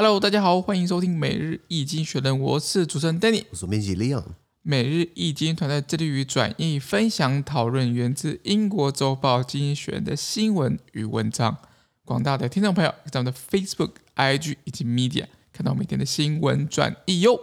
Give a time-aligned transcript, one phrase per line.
[0.00, 4.22] Hello，大家好，欢迎收听每日易经学人，我是主持人 Danny，我是编辑 Leon。
[4.62, 11.56] 每日易经团队致力于转译、分享、讨论源自英国周报《经济学人》的新闻与文章。
[12.04, 17.36] 广大的听众朋友，在我们的 Facebook、IG 以及 Media 看到每天的新闻转译哟。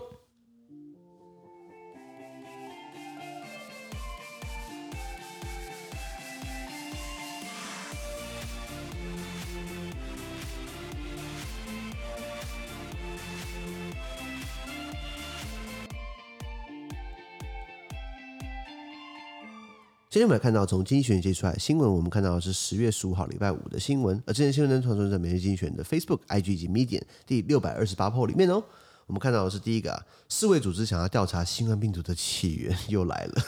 [20.15, 28.63] 今天我们来看到从经济学人接出来的新闻，我们看到的是十月十五号礼拜五的新闻，而这些新闻呢，传送在每日经济学人的 Facebook、IG 以及 Medium 第六百二十八 po 里面哦。
[29.07, 33.43] 我们看到的是第一个啊，世卫组织想要调查新冠病毒的起源 又来了。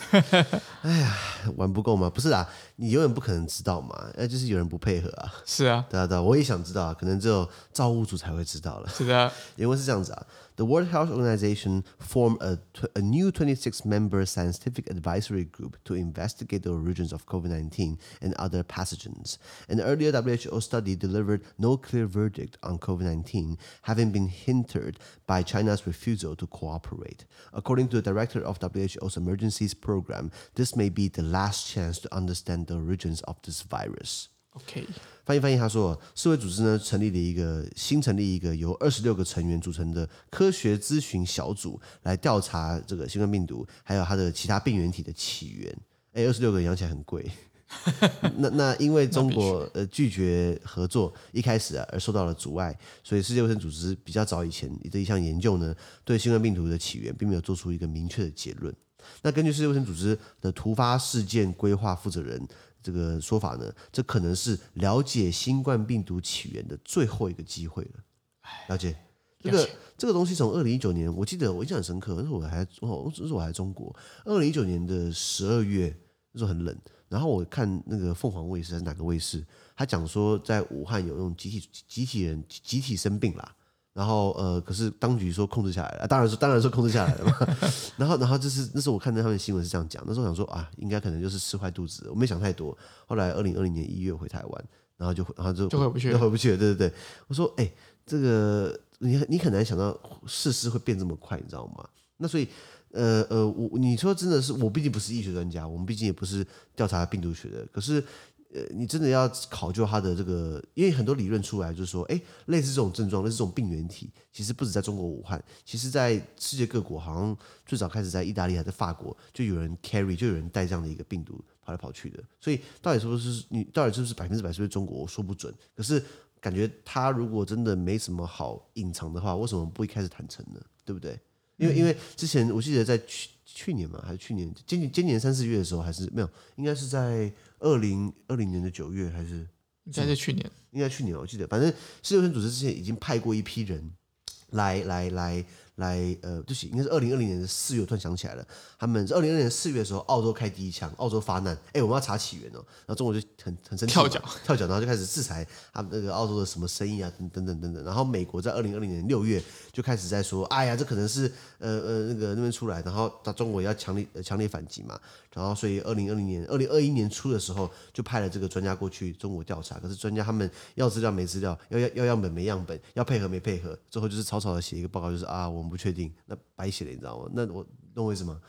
[0.81, 1.17] 哎呀，
[1.55, 2.09] 玩不够吗？
[2.09, 5.33] 不是啊，你永远不可能知道嘛，那就是有人不配合啊。
[5.45, 8.89] 是啊，对啊，对啊，我也想知道啊，可能只有造物主才会知道了。
[8.89, 10.27] 是的，因为是这样子啊。
[10.57, 12.57] The World Health Organization formed a,
[12.99, 19.37] new 26-member scientific advisory group to investigate the origins of COVID-19 and other pathogens.
[19.69, 24.97] An earlier WHO study delivered no clear verdict on COVID-19, having been hindered
[25.27, 27.25] by China's refusal to cooperate.
[27.53, 32.15] According to the director of WHO's emergencies program, this may be the last chance to
[32.15, 34.29] understand the origins of this virus.
[34.57, 34.87] OK，
[35.23, 45.77] 翻译翻译，他说，世卫组织呢成立了一个新成立一个由二十六个成员组成的科学咨询小组，来调查这个新冠病毒还有它的其他病原体的起源。
[46.13, 47.29] 哎，二十六个养起来很贵。
[48.37, 58.73] 那那因为中国呃拒绝合作，一开始啊而受到了阻碍，所以世界卫生组织比较早以前的一项研究呢，对新冠病毒的起源并没有做出一个明确的结论。
[59.21, 62.41] 那根据世界卫生组织的突发事件规划负责人。
[62.87, 67.91] 这个说法呢，这可能是了解新冠病毒起源的最后一个机会了。
[68.69, 68.95] 了解
[69.41, 73.93] 这个这个东西，从二零一九年，我记得我印象很深刻，那时候我还哦，那时候我还在中国。
[74.23, 75.93] 二零一九年的十二月，
[76.31, 76.73] 那时候很冷，
[77.09, 79.45] 然后我看那个凤凰卫视还是哪个卫视，
[79.75, 83.53] 他讲说在武汉有那种集体集体人集体生病啦。
[83.97, 87.35] 然后呃，可是当局说控制下来了，啊、当然说当然说控制下来了嘛。
[87.97, 92.77] 然后然后就是那时候我看到他们新闻是这样讲，那时候想说啊，应该可能就是吃坏肚子，我没想太多。
[93.07, 94.65] 后来二零二零年一月回台湾，
[94.97, 96.57] 然后就然后就就回不去了，就回不去了。
[96.59, 96.93] 对对对，
[97.27, 97.67] 我说哎，
[98.05, 101.83] 这个你你很难想到世事会变这么快，你知道吗？
[102.17, 102.47] 那所以
[102.91, 108.03] 呃呃，我你说真的是我毕竟不是医学专家，我们毕竟也不是调查病毒学的，可是。
[108.53, 122.23] 呃，你真的要考究它的这个，因为很多理论出来就是说，哎，类似这种症状，类似这种病原体，其实不止在中国武汉，其实在世界各国，好像最早开始在意大利还是法国，就有人 carry，就有人带这样的一个病毒跑来跑去的。
[122.39, 125.53] 所以到底是不是你，到底是不是百分之百是不是中国，我说不准。
[125.75, 126.01] 可是
[126.39, 130.61] 感觉他如果真的没什么好隐藏的话，为什么不一开始坦诚呢？
[130.85, 131.19] 对不对？
[131.57, 137.31] 因为因为之前我记得在去去年嘛，还是去年今年今年三四月的时候，还是没有，应该是在。
[137.59, 139.37] 二零二零年的九月还是
[139.85, 141.67] 应该是去年，应该去年我记得，反正
[142.03, 143.91] 世界卫生组织之前已经派过一批人
[144.51, 145.43] 来来来
[145.77, 148.45] 来，呃，就是应该是二零二零年的四月，我突然想起来了，
[148.77, 159.41] 他们是二零二零年四月的时候，澳洲开第一枪，澳洲发难，哎，我们要查起源哦，然后中国就很很生气，跳脚跳脚，然后就开始制裁他们那个澳洲的什么生意啊，等等等等等，然后美国在二零二零年六月
[159.71, 164.99] 就开始在说，哎呀，这可能是呃呃那个那边出来，然后到中国也要强烈强烈反击嘛。
[165.33, 169.77] 然后，所以二零二零年、二零二一年初的时候，就派了这个专家过去中国调查。
[169.77, 177.29] 可是专家他们要资料没资料，要要要样本没样本，要配合没配合，最后就是草草的写一个报告，就是啊，我们不确定，那白写了，你知道吗？
[177.33, 177.65] 那我。
[177.97, 178.39] 懂我意思吗？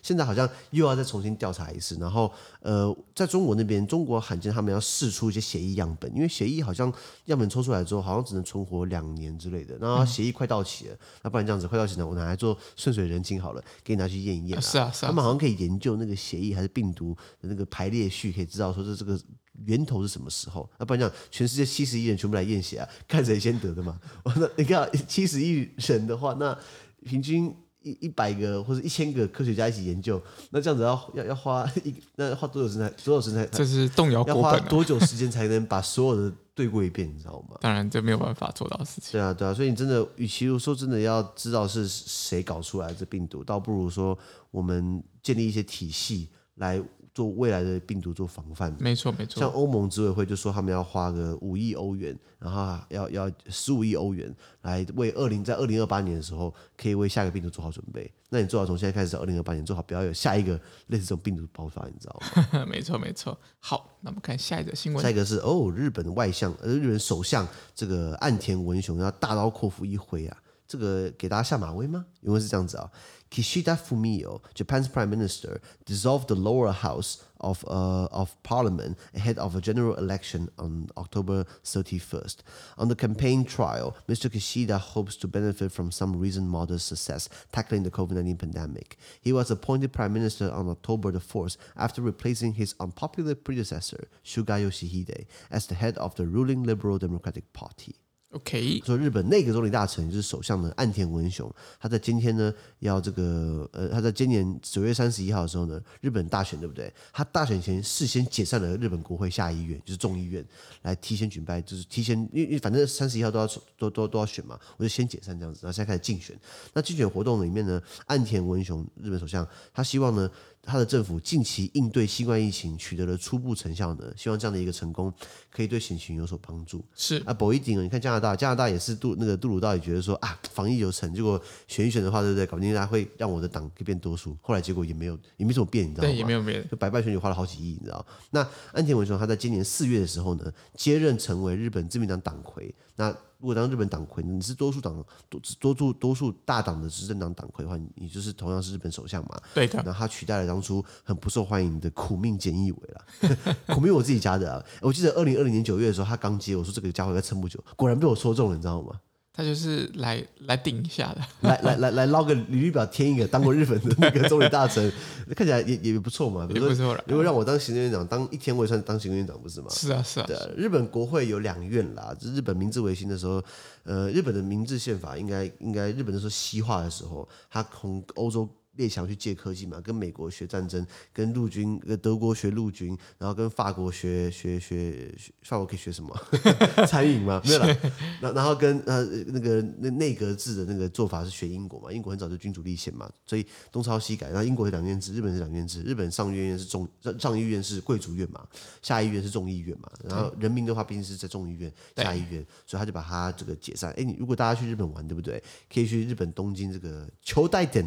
[0.00, 2.32] 现在好像又要再重新调查一次，然后
[2.62, 6.90] 呃，在中国那边，中国罕见他们要试出一些协议样本，因为协议好像
[7.26, 9.76] 样本抽出来之后，好像只能存活两年之类的。
[9.76, 14.60] 然后血液快到期了，那不然这样子快到期了，我拿来做顺水人情好了，给你拿去验一验啊。
[14.62, 15.08] 是啊，是啊。
[15.08, 19.20] 他们好像可以研究那个协议还是病毒的那个排列序，可以知道说这这个
[19.64, 20.68] 源头是什么时候。
[20.78, 23.98] 那不然讲，全世界七十亿人全部来验血啊，看谁先得的嘛。
[24.36, 26.58] 那你看七十亿人的话，那
[27.04, 27.54] 平均。
[27.80, 32.92] 一一百个或者一千个科学家一起研究，那这样子要要要花一那要花多久时间？
[33.04, 33.48] 多少时间？
[33.52, 34.26] 这是动摇。
[34.26, 37.08] 要花多久时间才能把所有的对过一遍？
[37.08, 37.56] 你知道吗？
[37.60, 39.12] 当然，这没有办法做到的事情。
[39.12, 44.18] 对啊，对啊，所以你真的，与其说真的要知道是谁搞出来的这病毒，倒不如说
[44.50, 46.82] 我们建立一些体系来
[47.18, 48.72] 做未来的病毒做防范。
[48.78, 49.40] 没错没错。
[49.40, 54.32] 像欧盟执委会就说他们要花个五亿欧元，然后要要十五亿欧元
[54.62, 58.08] 来为二零在二零二八年的时候可以为下一个病毒做好准备。
[58.28, 60.54] 那你最好从现在开始到二零二八年做好，不要有下一个
[60.86, 62.22] 类似这种病毒爆发，你知道
[62.52, 62.64] 吗？
[62.70, 63.36] 没错没错。
[63.58, 65.02] 好，那我们看下一个新闻。
[65.02, 67.44] 下一个是哦，日本的外相呃，日本首相
[67.74, 70.36] 这个岸田文雄要大刀阔斧一挥啊。
[70.67, 72.05] 这个给大家下马威吗？
[72.21, 72.89] 因为是这样子啊，
[73.29, 79.61] Kishida Fumio, Japan's Prime Minister, dissolved the lower house of uh of Parliament ahead of a
[79.61, 82.37] general election on October 31st.
[82.77, 84.29] On the campaign trial, Mr.
[84.29, 88.97] Kishida hopes to benefit from some recent modest success tackling the COVID-19 pandemic.
[89.21, 94.59] He was appointed Prime Minister on October the 4th after replacing his unpopular predecessor, Suga
[94.63, 97.95] Yoshihide, as the head of the ruling Liberal Democratic Party.
[98.32, 106.92] OK，说日本内阁总理大臣就是首相的岸田文雄，他在今天呢要这个呃，他在今年九月三十一号的时候呢，日本大选对不对？
[107.10, 110.44] 他大选前事先解散了日本国会下议院，就是众议院，
[110.82, 113.46] 来提前举办，就是提前，因为反正三十一号都要
[113.78, 116.38] 都都都要选嘛，我就先解散这样子，然后现在开始竞选。
[116.74, 120.30] 那竞选活动里面呢，岸田文雄日本首相，他希望呢。
[120.68, 125.10] 他的政府近期应对新冠疫情取得了初步成效呢，希望这样的一个成功
[125.50, 126.84] 可以对险情有所帮助。
[126.94, 132.44] 是啊，不一定，你看加拿大，加拿大也是杜那个杜鲁道也觉得说啊，防疫有成，结果选一选的话，对不对？
[132.44, 136.10] 搞不定他会让我的党变多数，后来结果也没有，也没怎么变，你知道吗？
[136.10, 138.04] 对，也没有变，就白白选举花了好几亿，你知道？
[138.30, 142.74] 那安田文雄他在今年四月的时候呢，接任成为日本自民党党魁。
[142.96, 144.92] 那如果当日本党魁，你是多数党
[145.28, 149.40] 多多数多数大党的执政党党魁的话，你就是同样是日本首相嘛？
[149.54, 149.80] 对的。
[149.84, 153.54] 然后他取代了当初很不受欢迎的苦命菅义伟了。
[153.72, 154.64] 苦命我自己加的啊！
[154.80, 159.00] 我记得二零二零年九月的时候，他刚接，我说这个家伙应该撑不久，果然被我说中了，你知道吗？
[159.38, 164.92] 他就是来来顶一下的， 来来来来捞个履历表，填一个当过日本的那个总理大臣，
[165.36, 166.44] 看起来也也不错嘛。
[166.44, 169.68] 比如说，不错，如果让我当行政院长，当一天我也算当行政院长，不是吗？
[169.70, 170.24] 是啊，是啊。
[170.26, 172.12] 对啊，日本国会有两院啦。
[172.18, 173.40] 就日本明治维新的时候，
[173.84, 178.48] 呃，日本的明治宪法应该应该日本那时候西化的时候，他从欧洲。
[178.78, 186.16] 列强去借科技嘛，跟美国学战争，跟陆军，跟德国学陆军，然后跟法国学学学学，法国可以学什么？
[186.86, 187.42] 餐饮吗？
[187.44, 187.76] 没有啦。
[188.22, 194.28] 然然后跟呃那个那内阁制的那个做法是学英国嘛，英国很早就君主立宪嘛，所以东抄西改。
[194.28, 196.88] 然后英国是两院制，日本是两院制，日本上议院是众
[197.18, 198.46] 上议院是贵族院嘛，
[198.80, 199.90] 下议院是众议院嘛。
[200.04, 203.90] 然后人民的话毕竟是在众议院下议院，所以他就把它这个解散。
[203.96, 205.42] 哎，你如果大家去日本玩，对不对？
[205.68, 207.84] 可以去日本东京这个秋代店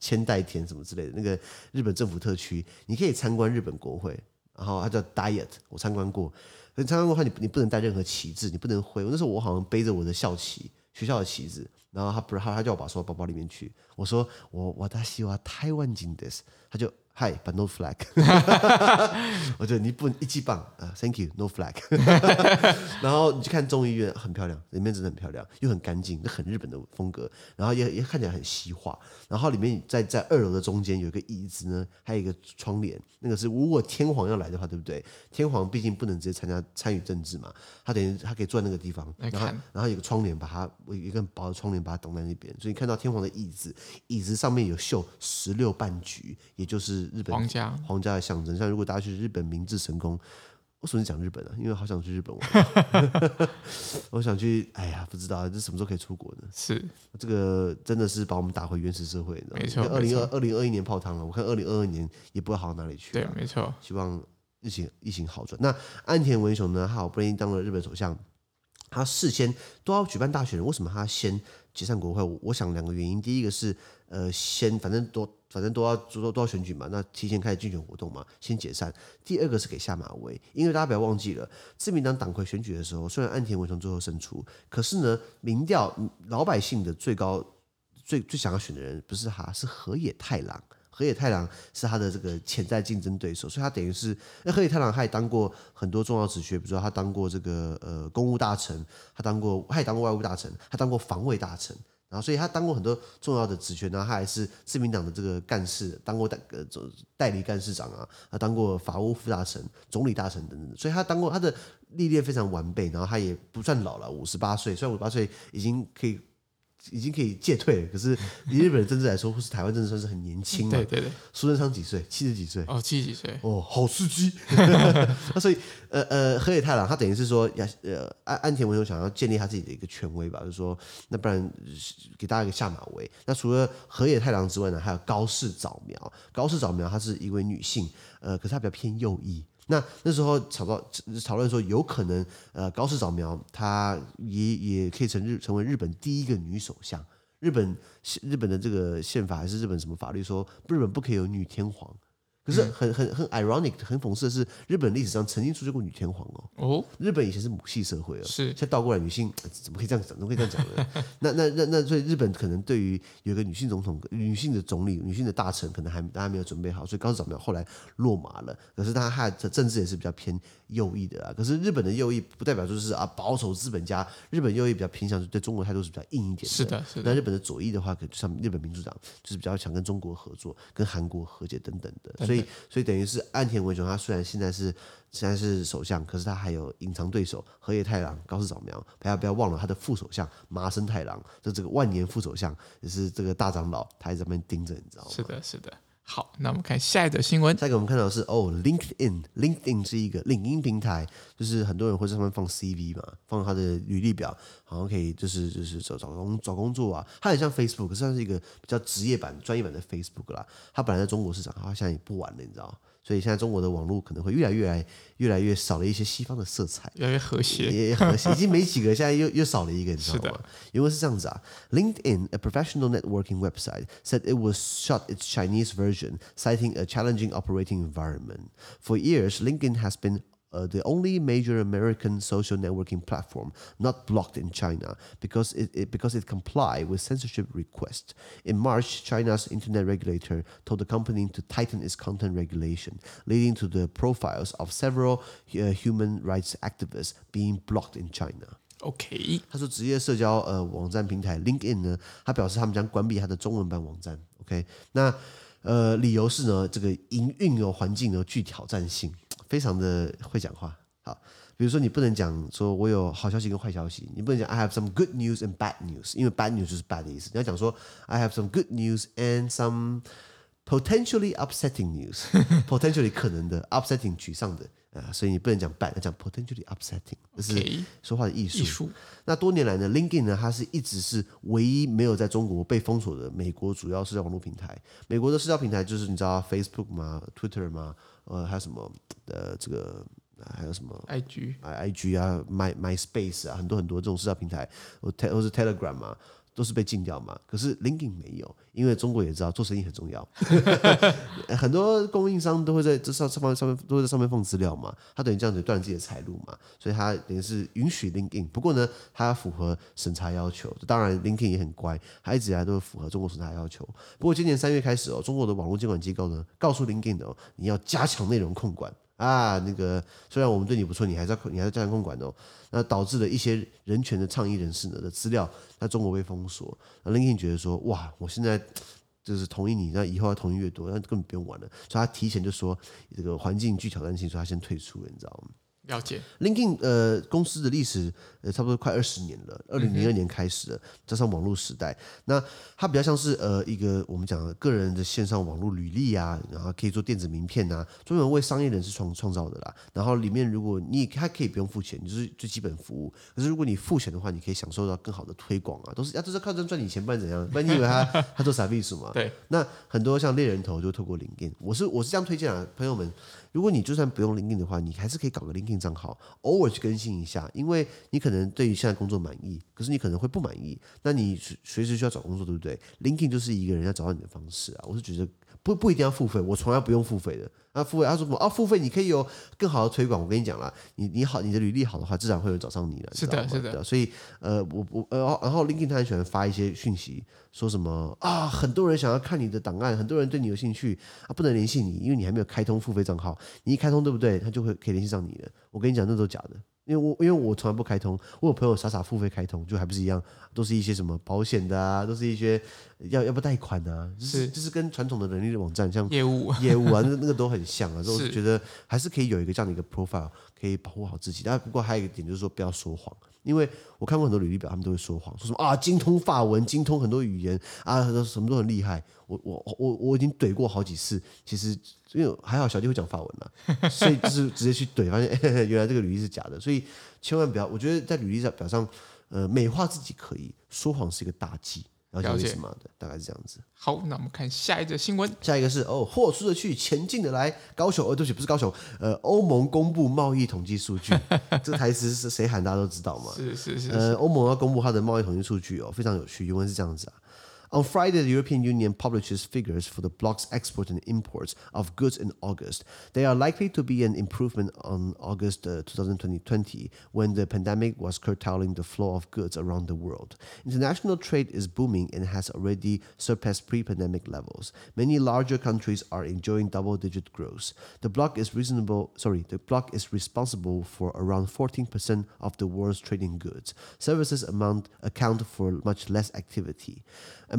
[0.00, 0.21] 签。
[0.24, 1.38] 代田什么之类的，那个
[1.72, 4.18] 日本政府特区，你可以参观日本国会，
[4.56, 6.32] 然后它叫 Diet，我参观过。
[6.74, 9.02] 你参观过的话，你你不能带任何旗帜，你不能挥。
[9.04, 13.72] 那时候我好像背着我的校旗，学校的旗帜，然后他不是他他叫我把收到包包里面去。
[13.96, 16.26] 我说我我大希望台湾金的，
[16.70, 16.92] 他就。
[17.14, 17.94] Hi, but no flag。
[19.58, 21.74] 我觉得你不能一记棒啊，Thank you, no flag。
[23.02, 27.30] 然后你去看众议院，很漂亮，里面真的很漂亮，又很干净，那很日本的风格。
[27.54, 28.98] 然后也也看起来很西化。
[29.28, 35.04] 然后里面在在二楼的中间有一个椅子呢，还有一个窗帘，那个是如果天皇要来的话，对不对？
[35.30, 37.52] 天皇毕竟不能直接参加参与政治嘛，
[37.84, 43.74] 他等于他可以坐在那个地方，然后然后有个窗帘把它，有一个很薄的窗帘把它挡在那边，所以你看到天皇的椅子，
[44.06, 47.01] 椅子上面有绣十六半菊，也就是。
[47.12, 50.18] 日本皇家皇家的象征，像如果大家去日本明治神宫，
[50.80, 51.54] 为什么讲日本啊？
[51.56, 53.48] 因为好想去日本玩，
[54.10, 56.48] 我想去，哎呀，不知道这什么时候可以出国呢？
[56.52, 56.84] 是
[57.18, 59.84] 这个真的是把我们打回原始社会，没错。
[59.84, 63.12] 二零二二零二一年泡汤了，我看二零二二年也不会好到哪里去。
[63.12, 63.72] 对，没错。
[63.80, 64.20] 希望
[64.60, 65.56] 疫情疫情好转。
[65.62, 65.72] 那
[66.04, 66.88] 岸田文雄呢？
[66.88, 68.18] 他好不容易当了日本首相，
[68.90, 69.54] 他事先
[69.84, 71.40] 都要举办大选，为什么他先
[71.72, 72.20] 解散国会？
[72.20, 73.76] 我，我想两个原因，第一个是
[74.08, 75.32] 呃，先反正都。
[75.52, 78.90] 反正都要都都要选举嘛，那提前开始竞选活动嘛，先解散。
[79.22, 85.94] 第二个是给下马威，因为大家不要忘记了，自民党党魁选举的时候，虽然岸田文雄最后胜出，可是呢，民调
[86.28, 87.44] 老百姓的最高
[88.02, 90.62] 最最想要选的人不是他，是河野太郎。
[90.94, 101.76] 河野太郎是他的这个潜在竞争对手，所以他等于是那河野太郎他也当过很多重要职缺，比如说他当过这个呃公务大臣，他当过他也当过外务大臣，他当过防卫大臣。
[102.12, 106.62] 然后，所以他当过很多重要的职权，然后他还是自民党的这个干事，当过代呃
[107.16, 111.52] 代理干事长啊，他当过法务副大臣、总理大臣等等，所以他当过他的
[111.92, 116.20] 历练非常完备，然后他也不算老了，五十八岁，虽然五十八岁已经可以
[116.90, 118.16] 已经可以戒退了，可是
[118.50, 120.72] 以日本的政治来说，或是台湾政治算是很年轻嘛。
[120.72, 122.04] 对对对，苏贞昌几岁？
[122.08, 122.64] 七十几岁。
[122.66, 123.38] 哦，七十几岁。
[123.42, 124.32] 哦，好刺激。
[124.50, 125.06] 那
[125.40, 125.56] 所以，
[125.88, 130.76] 呃呃，河野太郎他等于是说，要呃安安田文雄想要建立他自己的一个权威吧，就是说，
[131.08, 131.52] 那不然
[132.18, 133.08] 给大家一个下马威。
[133.26, 136.12] 那除了河野太郎之外呢，还有高市早苗。
[136.32, 137.88] 高市早苗她是一位女性，
[138.20, 139.44] 呃，可是她比较偏右翼。
[139.68, 140.84] 那那时候讨论
[141.24, 147.04] 讨论说，有可能呃高市早苗她也也可以成日成为日本第一个女首相。
[147.38, 147.76] 日本
[148.22, 151.92] 日本的这个宪法还是日本什么法律说日本不可以有女天皇。
[152.44, 156.50] 可是很很很 ironic，很讽刺的是，日本历史上曾经出现过女天皇哦。
[156.56, 160.18] 哦，日本以前是母系社会哦，是现在倒过来，女性怎么可以这样讲？
[160.18, 161.04] 怎么可以这样讲呢？
[161.20, 167.64] 那那那那，所以日本可能对于有一个女性总统、女性的总理、女性的大臣，可能还大家没有准备好，所以高市早苗后来
[167.96, 168.58] 落马了。
[168.74, 171.32] 可是他他的政治也是比较偏右翼的啊。
[171.36, 176.48] 可是日本的右翼不代表就是啊保守资本家，日本右翼比较偏向是对中国态度是比较硬一点的。
[176.48, 177.10] 是的，是的。
[177.10, 182.31] 那日本的左翼的话，可能像日本民主党就是比较想跟中国合作、跟韩国和解等等的。
[182.32, 184.74] 所以，所以等于是岸田文雄，他虽然现在是
[185.10, 195.10] 现在是首相，可是他还有隐藏对手河野太郎、高市早苗，不要不要忘了他的副首相麻生太郎，这这个万年副首相也是这个大长老，他还在那边盯着，你知道吗？
[195.10, 195.72] 是的，是的。
[196.04, 197.56] 好，那我们看下一则新闻。
[197.56, 201.06] 下一个我们看到的是哦，LinkedIn，LinkedIn 是一个领英平台，
[201.36, 207.06] 就是很多人会在上面放 CV 嘛，放他的履历表，好像可以就是就是找找工找工作啊。
[207.20, 210.44] 它很像 Facebook，算是一个比较职业版、专业版的 Facebook 啦。
[210.74, 212.74] 它本来在中国市场，它现在也不玩了，你知道吗。
[213.02, 220.40] 所以现在中国的网络可能会越来越来越来越少了一些西方的色彩，越来越和谐，也和谐，已经没几个，现在又又少了一个，你知道吗？
[220.72, 227.84] 因为是这样子啊，LinkedIn, a professional networking website, said it will shut its Chinese version, citing a challenging operating
[227.84, 228.50] environment.
[228.80, 230.22] For years, LinkedIn has been
[230.53, 235.91] Uh, the only major American social networking platform not blocked in China because it, it
[235.91, 238.13] because it complied with censorship requests.
[238.45, 243.67] In March, China's internet regulator told the company to tighten its content regulation, leading to
[243.67, 245.21] the profiles of several
[245.53, 248.57] uh, human rights activists being blocked in China.
[248.83, 254.17] OK，他说职业社交呃网站平台 LinkedIn 呢，他表示他们将关闭他的中文版网站。
[254.39, 255.13] OK，那
[255.63, 259.13] 呃理由是呢，这个营运哦环境呢具挑战性。
[259.52, 261.12] 非常的会讲话，好，
[261.58, 267.28] 比如说你不能讲说我有好消息跟坏消息，你不能讲 I have some good news and bad news，因为 bad news 就是 bad 的意思。
[267.34, 267.74] 你要讲说
[268.06, 270.00] I have some good news and some
[270.64, 278.58] potentially upsetting news，potentially 可能的 upsetting 沮丧的啊，所以你不能讲 bad，要讲 potentially upsetting，这是说话的艺术。
[278.58, 278.90] 艺术。
[279.24, 284.76] 那多年来呢，LinkedIn 呢，它是一直是唯一没有在中国被封锁的美国主要社交网络平台。
[285.08, 287.94] 美国的社交平台就是你知道 Facebook 吗？Twitter 吗？
[288.24, 288.92] 呃，还有什么
[289.26, 290.04] 呃，这个
[290.54, 294.68] 还有什么？I G I G 啊，My MySpace 啊，很多很多这种社交平台，
[295.00, 296.16] 或 Te 或是 Telegram 嘛，
[296.54, 297.38] 都是被禁掉嘛。
[297.46, 300.26] 可是 LinkedIn 没有，因为中国也知道做生意很重要，
[301.56, 304.94] 很多供应商都会在这上上方上面都会在上面放资料嘛。
[305.14, 308.48] 他等于这样子断自己的财路嘛，所以他等于是允许 LinkedIn。
[308.48, 310.74] 不过呢，他符合审查要求。
[310.86, 313.88] 当然，LinkedIn 也很乖，他一直以来都是符合中国审查要求。
[314.18, 318.92] 不过今年三月开始哦，中国的网络监管机构呢，告诉 LinkedIn 哦，你要加强内容控管。
[319.16, 322.34] 啊，那个虽然我们对你不错，你还是要你还是加强控管哦。
[322.70, 326.76] 那导致了一些人权的倡议人士呢的资料在中国被封锁。
[327.02, 328.60] 那 Linkin 觉得说，哇，我现在
[329.22, 331.68] 就是同意你，那以后要同意越多，那根本不用玩了。
[331.88, 332.76] 所以他提前就说
[333.14, 335.50] 这个环境具挑战性，所以他先退出了，你知道吗？
[335.88, 338.12] 了解，LinkedIn 呃公司的历史
[338.42, 341.96] 呃差不多快二十年了，二零零二年开始了，加上网络时代，
[342.26, 342.42] 那
[342.76, 349.74] 它比较像是呃一个我们讲的个人的线上网络履历啊，然后可以做电子名片呐、啊，专门为商业人士创创造的啦。
[349.92, 353.12] 然后里面如果你它可以不用付钱，就是最基本服务。
[353.34, 357.44] 可是如果你付钱的话，你可以享受到更好的推广啊，都是啊，都是靠这赚你钱，不然怎样？
[357.50, 358.04] 不然你以为他
[358.36, 359.10] 他做啥秘书嘛？
[359.12, 359.32] 对。
[359.48, 363.12] 那很多像猎人头就透过 LinkedIn，我是我是这样推荐啊，朋友们。
[363.52, 375.28] 如果你就算不用 LinkedIn 的话，你还是可以搞个 LinkedIn 账号，偶尔去更新一下，因为你可能对于现在工作满意，可是你可能会不满意，那你随随时需要找工作，对不对？LinkedIn 就是一个人要找到你的方式啊，我是觉得
[375.62, 377.50] 不不一定要付费，我从来不用付费的。
[377.72, 378.36] 啊，付费，他说什么？
[378.36, 380.20] 啊，付费你可以有更好的推广。
[380.20, 383.10] 我跟你讲啦，你你好，你的履历好的话，自然会有人找上你的。
[383.14, 383.82] 是的，是的。
[383.82, 393.38] 所以呃，我我呃，然后 LinkedIn 他很喜欢发一些讯息，说什么啊，很多人想要看你的档案，很多人对你有兴趣啊，不能联系你，因为你还没有开通付费账号。
[393.64, 394.38] 你一开通，对不对？
[394.38, 395.50] 他就会可以联系上你的。
[395.70, 396.56] 我跟你讲，那都是假的。
[396.84, 400.20] 因为我因为我从来不开通，我有朋友傻傻付费开通，就还不是一样，
[400.52, 402.60] 都是一些什么保险的啊，都是一些
[403.10, 410.28] 要要不贷款啊，就是，是就是跟传统的人力的网站像业务业务啊，那那个都很像啊，所以我觉得还是可以有一个这样的一个 profile，
[410.62, 411.42] 可以保护好自己。
[411.44, 413.14] 但不过还有一个点就是说不要说谎。
[413.42, 419.02] 因为我看过很多履历表，他们都会说谎，说什么啊精通法文，精通很多语言啊，什么都很厉害。
[419.26, 421.76] 我我我我已经怼过好几次，其实
[422.12, 423.52] 因为还好小弟会讲法文了，
[423.90, 425.28] 所以就是直接去怼，发现
[425.68, 426.60] 原来这个履历是假的。
[426.60, 426.84] 所以
[427.20, 428.88] 千万不要，我觉得在履历上表上，
[429.28, 431.84] 呃，美化自己可以，说谎是一个大忌。
[432.20, 432.46] 了解。
[432.46, 433.58] 什么的，大概是这样子。
[433.72, 435.34] 好，那我们看下一则新闻。
[435.40, 437.50] 下一个是哦，豁出的去，前进的来。
[437.74, 441.18] 高雄，哦，对不起，不是高雄，呃，欧盟公布贸易统计数据。
[441.64, 443.32] 这台词是谁喊，大家都知道嘛？
[443.34, 443.90] 是是是，是。
[443.90, 446.44] 呃，欧盟要公布它的贸易统计数据哦，非常有趣。
[446.44, 447.21] 原文是这样子啊。
[447.74, 452.30] On Friday, the European Union publishes figures for the bloc's export and imports of goods in
[452.42, 452.84] August.
[453.14, 458.18] They are likely to be an improvement on August uh, 2020, when the pandemic was
[458.18, 460.36] curtailing the flow of goods around the world.
[460.66, 464.74] International trade is booming and has already surpassed pre-pandemic levels.
[464.94, 467.72] Many larger countries are enjoying double-digit growth.
[468.02, 469.14] The bloc is reasonable.
[469.16, 473.72] Sorry, the bloc is responsible for around 14% of the world's trading goods.
[473.98, 477.02] Services amount account for much less activity.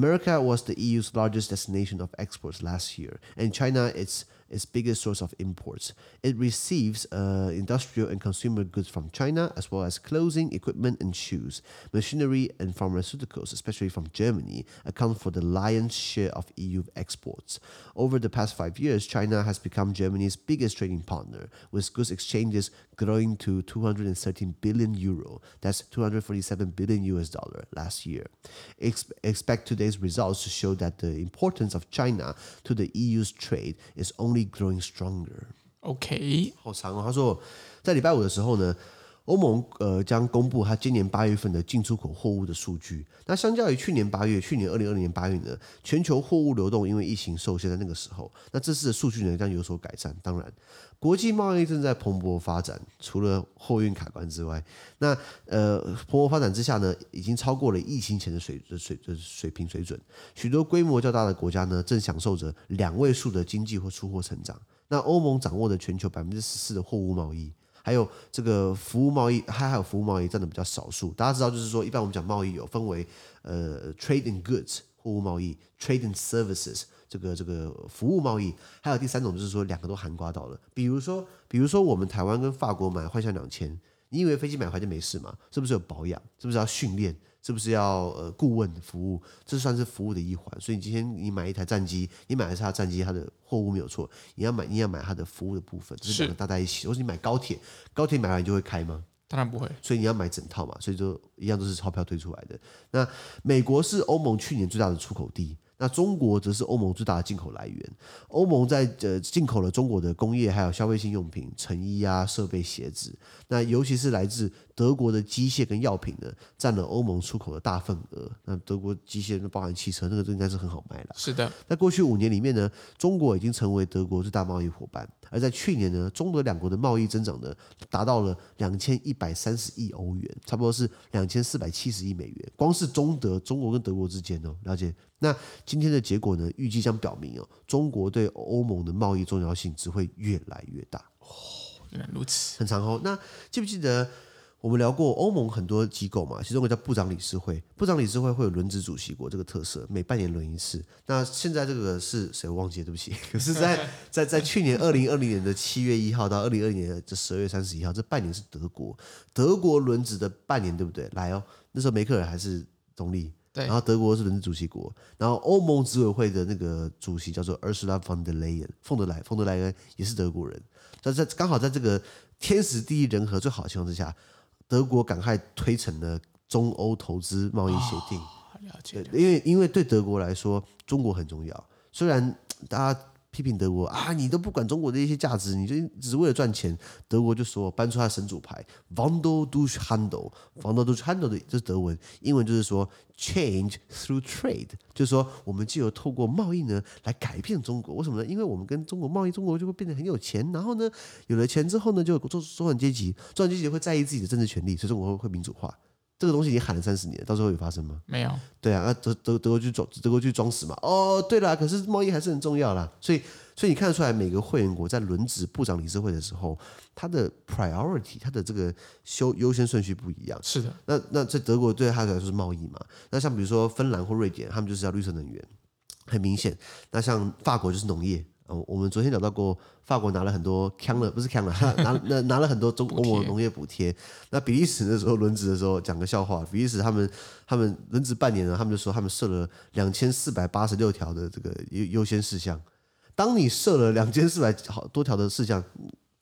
[0.03, 5.01] America was the EU's largest destination of exports last year, and China its its biggest
[5.01, 5.93] source of imports.
[6.21, 11.15] It receives uh, industrial and consumer goods from China, as well as clothing, equipment, and
[11.15, 11.61] shoes.
[11.91, 17.59] Machinery and pharmaceuticals, especially from Germany, account for the lion's share of EU exports.
[17.95, 22.69] Over the past five years, China has become Germany's biggest trading partner, with goods exchanges
[22.95, 25.41] growing to 213 billion euro.
[25.61, 28.25] That's 247 billion US dollar last year.
[28.79, 33.75] Ex- expect today's results to show that the importance of China to the EU's trade
[33.95, 35.43] is only growing stronger.
[35.81, 37.03] OK，好长哦。
[37.05, 37.41] 他说，
[37.81, 38.75] 在礼拜五的时候呢，
[39.25, 43.05] 欧盟呃将公布它今年八月份的进出口货物的数据。
[43.25, 50.13] 那相较于去年八月，去年二零二零年八月呢，全球货物流动因为疫情受限，在那个时候，那这次的数据呢将有所改善。
[50.21, 50.53] 当然，
[50.99, 54.61] 国际贸易正在蓬勃发展，除了货运卡关之外，
[54.99, 59.97] 那呃蓬勃发展之下呢，已经超过了疫情前的水的水的水平水准。
[60.35, 64.59] 许多规模较大的国家呢，正享受着两位数的经济或出货成长。
[64.89, 67.51] 那欧盟掌握的全球百分之十四的货物贸易，
[67.83, 71.11] 还有这个服务贸易，还还有服务贸易占的比较少数。
[71.11, 73.05] 大家知道，就是说，一般我们讲贸易有分为
[73.41, 80.57] 呃 trade in goods 货物贸易，trade in services 这个这个服务贸易，还有第三种就是说两个都涵盖到了。
[80.73, 83.77] 比如说，比如说我们台湾跟法国买换向两千，
[84.09, 85.37] 你以为飞机买回来就没事吗？
[85.51, 86.21] 是不是有保养？
[86.39, 87.13] 是不是要训练？
[87.45, 89.21] 是不是要呃顾问服务？
[89.45, 90.49] 这算是服务的一环。
[90.61, 94.09] 所以你今天你买一台战机，你买的是它战机，它的货物没有错。
[94.35, 96.87] 你要买，你要买它的服务的部分，这是两个搭在一起。
[96.87, 97.59] 或者你买高铁，
[97.93, 99.03] 高铁买完就会开吗？
[99.27, 99.69] 当然不会。
[99.81, 100.77] 所以你要买整套嘛。
[100.79, 102.57] 所以就一样都是钞票推出来的。
[102.91, 103.05] 那
[103.43, 105.57] 美国是欧盟去年最大的出口地。
[105.83, 107.91] 那中国则是欧盟最大的进口来源。
[108.29, 113.13] 欧盟在呃进口了中国的工业还有消费性用品、成衣啊、设备、鞋子。
[113.49, 118.31] 那尤其是来自德国的机械跟药品呢，占了欧盟出口的大份额。
[118.45, 121.09] 那德国机械包含汽车，那个都应该是很好卖了。
[121.17, 125.05] 是的，在过去五年里面呢，中国已经成为德国最大贸易伙伴。
[125.29, 127.53] 而在去年呢，中德两国的贸易增长呢，
[127.89, 132.51] 达到了两千一百三十亿欧元，差不多是两千四百七十亿美元。
[132.55, 134.95] 光是中德，中国跟德国之间哦，了解。
[135.19, 135.33] 那
[135.73, 140.99] 今天的结果呢，预计将表明哦，中国对欧盟的贸易重要性只会越来越大。
[141.17, 141.25] 哦，
[141.89, 143.01] 原来如此，很长哦。
[143.03, 143.17] 那
[143.49, 144.07] 记不记得？
[144.61, 150.81] 我们聊过欧盟很多机构嘛，其中一个叫部长理事会，部长理事会会有轮值主席国这个特色，每半年轮一次。
[151.07, 152.47] 那现在这个是谁？
[152.47, 153.11] 我忘记了，对不起。
[153.29, 158.97] 可是在，在在在去年二零二零年的七月一号到二零二零年的十二月三十一号，这半年是德国，
[159.33, 161.09] 德国轮值的半年，对不对？
[161.11, 163.65] 来哦，那时候梅克尔还是总理，对。
[163.65, 170.61] 然后德国是轮值主席国，然后欧盟执委会的那个主席叫做 Ursula von der Leyen，冯德莱，冯德莱恩也是德国人。
[171.01, 172.01] 在在刚好在这个
[172.39, 174.13] 天时地利人和最好的情况之下。
[174.65, 178.17] 德国赶快推成了中欧投资贸易协定，
[178.61, 179.05] 了解。
[179.13, 181.69] 因为因为对德国来说，中国很重要。
[181.91, 182.35] 虽然
[182.67, 182.99] 大家
[183.33, 186.77] 批评德国啊，你都不管中国的一些价值，你就只是为了赚钱。
[187.09, 188.65] 德国就说搬出他的神主牌
[188.95, 192.89] ，Wandel durch Handel，Wandel durch Handel 的这是德文，英文就是说。
[193.15, 198.25] Change through trade，就是说，我们既有透过贸易呢来改变中国，为什么呢？
[198.25, 200.89] 因为我们跟中国贸易，中国就会变得很有钱，然后呢，
[201.27, 205.71] 有了钱之后呢，就有中中产阶级，中产阶级会在意自己的政治权利，所以中国会会民主化。
[206.23, 208.01] 这个东西已经喊了三十年，到时候有发生吗？
[208.05, 208.31] 没有。
[208.61, 210.73] 对啊，那德德德国去装德国去装死嘛？
[210.81, 212.89] 哦，对了，可是贸易还是很重要啦。
[213.01, 213.21] 所以
[213.57, 216.57] 所以你看得出来，每个会员国在轮值部长理事会的时候，
[216.95, 218.73] 它的 priority，它的这个
[219.19, 220.39] 优优先顺序不一样。
[220.41, 220.73] 是的。
[220.85, 222.79] 那那在德国对他来说是贸易嘛？
[223.09, 225.45] 那像比如说芬兰或瑞典，他们就是要绿色能源，
[226.05, 226.57] 很明显。
[226.91, 228.25] 那像法国就是农业。
[228.53, 233.95] 哦，我们昨天聊到过，法国拿了很多康了，不是康了，拿 拿拿了很多中欧盟的农业补贴。
[234.29, 237.09] 那比利时那时候轮值的时候讲个笑话，比利时他们
[237.47, 242.59] 他们轮值半年了，他们就说他们设了两千四百八十六条的这个优优先事项。
[243.15, 245.63] 当你设了两千四百好多条的事项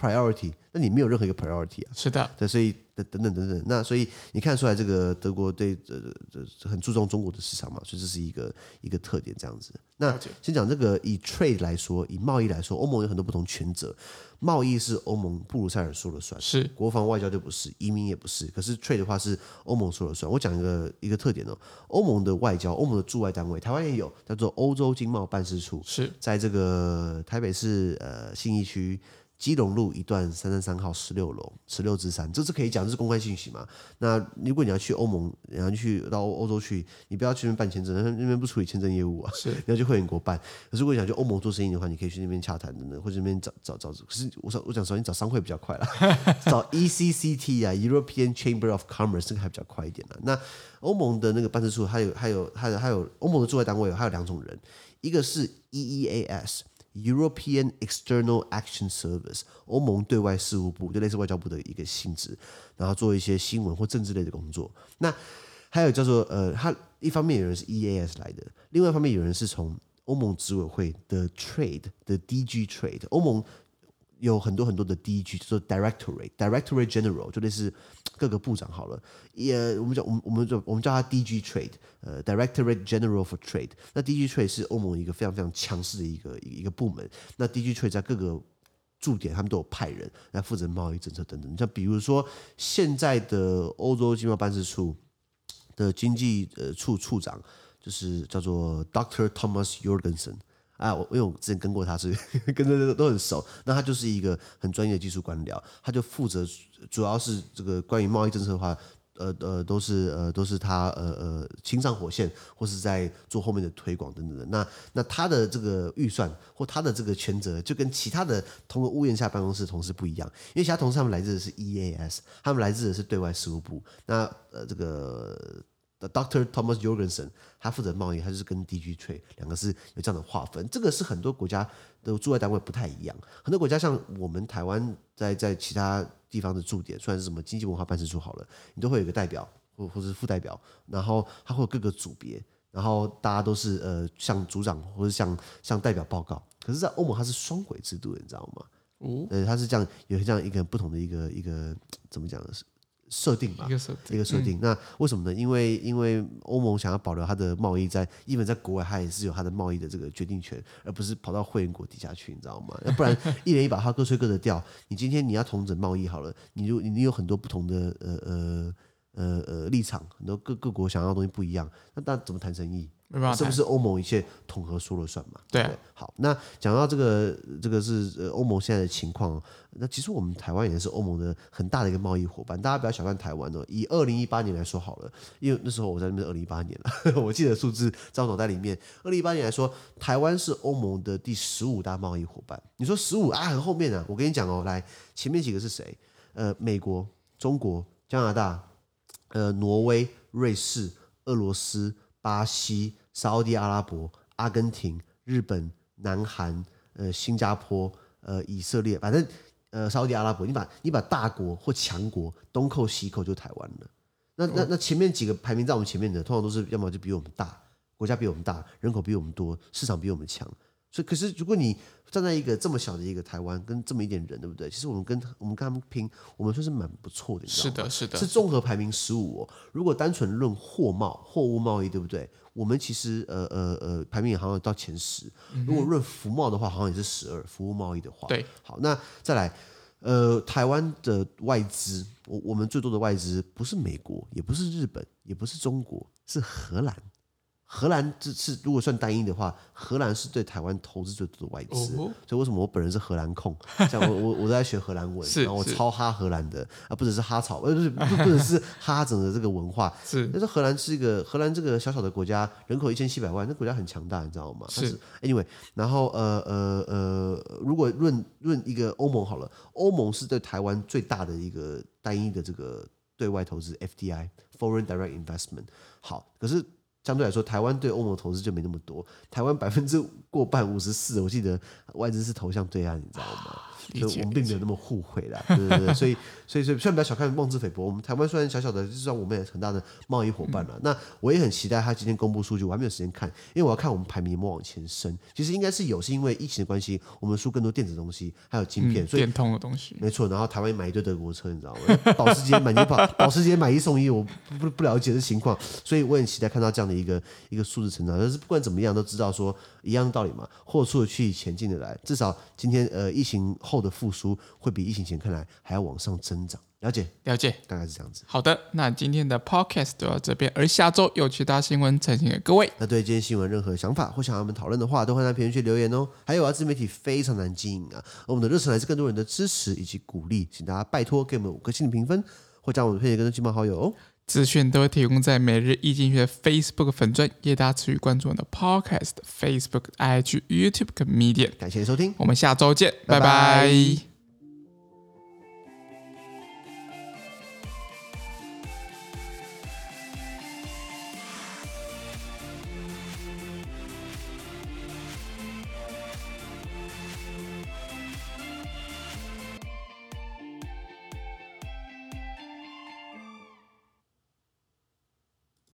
[0.02, 1.92] priority，那你没有任何一个 priority 啊。
[1.94, 2.74] 是的，对，所以。
[3.10, 5.96] 等等等等，那所以你看出来，这个德国对呃
[6.34, 9.74] 呃很注重中国的市场嘛，所以这是一个一个特点，这样子。
[9.98, 13.96] 那先讲这个以 trade 来说，以贸易来说，欧盟有很多不同权责，
[14.38, 20.32] 贸易是欧盟布鲁塞尔说了算，是国防外交就不是，移民也不是，可是 trade 的话是欧盟说了算。
[20.32, 29.00] 我讲一个一个特点哦，欧盟的外交，欧盟的驻外单位，台湾也有叫做欧洲经贸办事处，是在这个台北市呃信义区。
[29.42, 33.68] 基隆路一段三三三号十六楼十六之三，这是可以讲，这是公开信息嘛？
[33.98, 39.32] 那如果你要去欧盟，你要去到欧洲去，你不要去那边办签证，那边不处理签证业务啊。
[39.34, 40.38] 是， 你要去会员国办。
[40.70, 43.90] 可是如果你想去欧盟做生意的话，你可以去那边洽谈的呢，或者那边找找找。
[43.92, 45.88] 可是我想我想说，你找商会比较快啦，
[46.46, 50.18] 找 ECCT 啊，European Chamber of Commerce 这个还比较快一点啦。
[50.22, 50.40] 那
[50.82, 54.60] 欧盟的那个办事处它有还有还有还有欧盟的驻外单位还有两种人，
[55.02, 56.62] 一个是 EEAS。
[56.94, 62.38] European External Action Service，欧盟对外事务部，就类似外交部的一个性质，
[62.78, 64.70] 然后做一些新闻或政治类的工作。
[64.98, 65.14] 那
[65.70, 73.44] 还有叫做呃，他一方面有人是 EAS 来的，另外一方面有人是从欧盟执委会的 Trade 的 DG Trade，欧盟。
[74.22, 77.74] 有很多很多的 DG，就是 Directorate，Directorate General，就类似
[78.18, 79.02] 各个部长好了。
[79.34, 83.72] 也我们叫我们我们叫我们叫他 DG Trade，呃，Directorate General for Trade。
[83.94, 87.10] 那 DG Trade 是欧盟一个非常非常强势的一个一个部门。
[87.38, 88.40] 那 DG Trade 在各个
[89.00, 91.52] 驻点，他们都有派人来负责贸易政策等等。
[91.52, 92.24] 你像比如说
[92.58, 94.96] 现在的欧洲经贸办事处
[95.76, 97.42] 的经济呃处处长，
[97.80, 100.36] 就是叫做 Doctor Thomas Jorgensen。
[100.82, 102.12] 啊，我因为我之前跟过他，是
[102.56, 103.46] 跟着都很熟。
[103.66, 106.44] 那他就是一个很专业的技术官僚，他就负责
[106.90, 108.76] 主要是这个关于贸易政策的话，
[109.18, 114.46] 呃呃，都是呃都是他呃呃亲上火线，或是在做后面的推广等等的。
[114.48, 123.84] 那那他的这个预算或他的这个权责，就跟其他的同个屋檐下办公室同事不一样，因为其他同事他们来自的是 EAS，他们来自的是对外事务部。
[124.08, 125.64] 那呃这个。
[126.10, 126.46] Dr.
[126.46, 130.68] Thomas Jorgensen，他负责贸易，他就是跟 DG Trade 两个是有这样的划分。
[130.70, 131.68] 这个是很多国家
[132.04, 133.16] 的驻外单位不太一样。
[133.44, 146.42] 很多国家像我们台湾，在在其他地方的驻点，虽然是什么经济文化办事处好了，你都会有一个代表或或者是副代表，然后他会有各个组别，然后大家都是呃向组长或者向向代表报告。
[146.66, 148.66] 可是，在欧盟它是双轨制度的，你知道吗？
[149.00, 151.76] 嗯，呃，它是这样有这样一个不同的一个一个
[152.10, 152.64] 怎么讲的是？
[153.12, 154.58] 设定嘛，一个设定，一个设定。
[154.62, 155.38] 那为什么呢？
[155.38, 162.80] 因为因为欧盟想要保留它的贸易在，因为在国外，它也是有它的贸易的这个决定权，而不是跑到会员国底下去，你知道吗？
[162.88, 164.64] 要不然一人一把它各吹各的调。
[164.88, 168.76] 你今天你要同整贸易好了，你就你有很多不同的呃呃
[169.14, 172.90] 呃呃立场，很多各各国想要的东西不一样，那那怎么谈生意？
[173.36, 175.42] 是不是欧盟一切统合说了算嘛？
[175.52, 179.42] 对，对，好，那讲到这个，这个是欧盟现在的情况。
[179.72, 182.62] 那其实我们台湾也是欧盟的很大的一个贸易伙伴。
[182.62, 183.66] 大家不要小看台湾哦。
[183.70, 188.78] 以二零一八年来说好了，因为那时候我在那边二零一八年了， 我记得数字在我脑袋里面。
[189.04, 192.62] 二零一八年来说，台湾是欧盟的第十五大贸易伙伴。
[192.78, 194.06] 你说十五啊，很后面啊。
[194.08, 194.84] 我跟你讲哦，来
[195.16, 195.98] 前面几个是谁？
[196.34, 198.62] 呃，美国、中国、加拿大、
[199.30, 200.92] 呃，挪威、瑞士、
[201.26, 202.96] 俄罗斯、巴西。
[203.14, 209.26] 沙乌地阿拉伯、阿根廷、日本、南韩、呃、新加坡、呃、以色列，反正
[209.70, 213.88] 呃，沙乌地阿拉伯，你把你把大国或强国东扣西扣就台湾了。
[214.36, 217.56] 那那那前面几个排名在我们前面的，通常都是要么就比我们大，
[217.96, 220.50] 国家比我们大，人口比我们多，市场比我们强。
[220.92, 221.78] 所以，可是如果你
[222.10, 224.70] 站在一个这么小的一个台湾，跟这么一点人，对不对？
[224.70, 229.50] 其实我们跟我们跟他们拼，我们算是蛮不错的，是的，是的，是综合排名十五哦。
[229.72, 232.30] 如果单纯论货贸、货物贸易，对不对？
[232.52, 235.32] 我们其实呃呃呃，排名好像到前十。
[235.66, 237.42] 如果论服贸的话，好像也是十二。
[237.44, 238.46] 服务贸易的话，对。
[238.62, 239.50] 好，那再来，
[240.02, 246.94] 呃，台湾的外资，我我们最多的外资不是美国，也不是日本，也不是中国，是荷兰。
[247.74, 253.56] 荷兰这次如果算单一的话，荷兰是对台湾投资最多的外资，哦、所以为什么我本人是荷兰控？
[253.90, 260.28] 像我我我都在学荷兰文，然后我超哈荷兰的啊，不只是哈草，呃 不是不不只是哈整个这个文化，是。
[260.34, 264.68] 但是荷兰是一个荷兰这个小小的国家，人口一千七百万，那国家很强大，你知道吗？
[264.68, 265.00] 是。
[265.22, 275.68] Anyway，然后呃呃呃，如果论论一个欧盟好了，欧盟是对台湾最大的一个单一的这个对外投资 FDI（Foreign Direct Investment）。
[276.02, 276.62] 好，可是。
[277.04, 279.06] 相对来说，台湾对欧盟投资就没那么多。
[279.30, 281.60] 台湾百分之过半五十四，我记得
[281.94, 283.62] 外资是投向对岸，你知道吗？
[284.00, 285.94] 所以我们并没有那么互惠啦，对对对。
[285.94, 286.16] 所以，
[286.48, 290.74] 所以，所以，虽然不要小看妄自菲薄，我们台湾虽然小小的，就算我们也很大的贸易伙伴了。
[290.76, 295.18] 嗯、那我也很期待他今天公布数据，我还没有时间看，因为我要看我们排名有没有往前升。
[295.34, 299.96] 其实应该是有，是因为疫情的关系，我们输更多电子东西，还有晶片，嗯、所以电通的东西。
[300.00, 302.14] 没错，然后台湾买一堆德国车，你知道吗？
[302.18, 304.26] 保时捷买一保，保时捷买一送一，我
[304.60, 308.18] 不不了解这情况，所以我很期待看到这样的一个一个数字成长。
[308.18, 311.98] 但是不管怎么样，都知道说一样的道理嘛，货出去，钱进得来。
[312.04, 314.38] 至少今天呃疫情后的复苏。
[314.60, 318.24] 会比疫情前看来还要往上增长，了解了解，大概是这样子。
[318.28, 322.72] 好的，那今天的 podcast 就到这边，而下周有其他新闻呈现给各位。
[322.78, 326.08] 那对今天新闻任何想法或想要我们讨论的话，都欢迎在评论区留言哦。
[326.26, 332.24] 还有啊，自媒体非常难经营啊，而我们的热忱来自更多人的支持以及鼓励，请大家拜托给我们五颗星的评分，
[332.62, 333.94] 或加我们推荐给更多亲朋好友哦。
[334.32, 341.50] 资讯都会提供在每日易经济学 Facebook 粉专，也大家持续关注我们的 Podcast、Facebook、IG、YouTube 跟 Media。
[341.60, 343.26] 感谢收听，我们下周见，拜拜。
[343.26, 344.11] 拜拜。